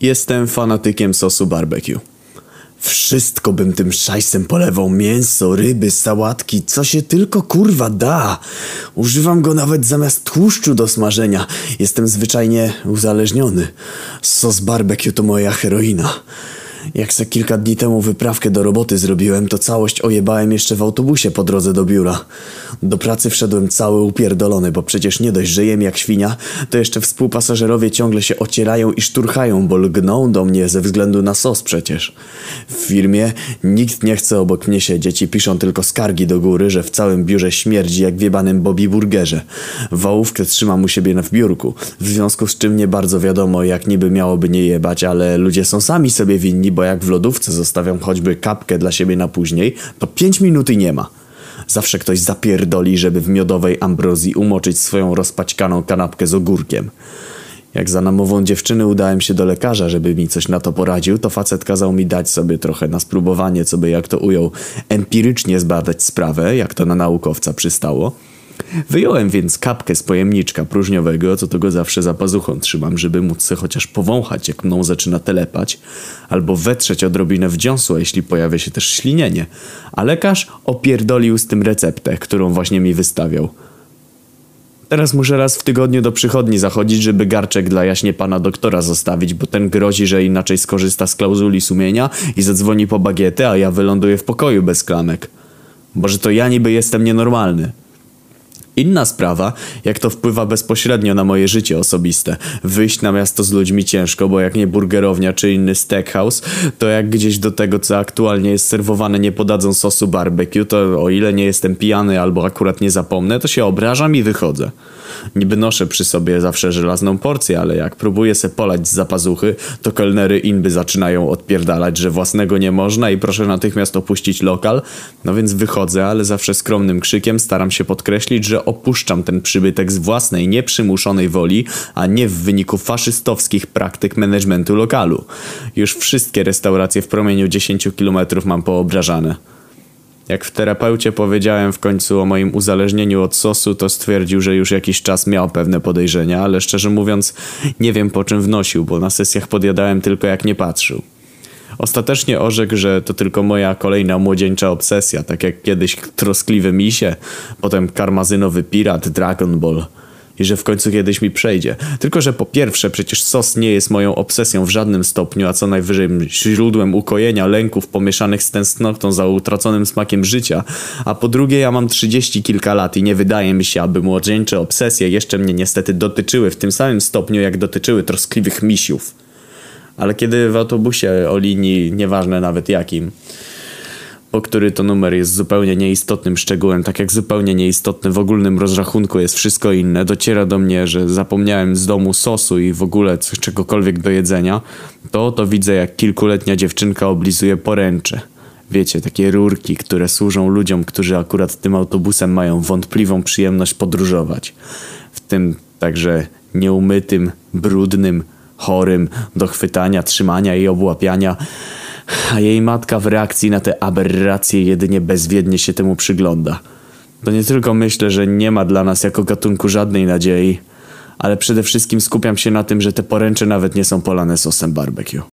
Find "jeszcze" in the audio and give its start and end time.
20.52-20.76, 26.78-27.00, 175.08-175.38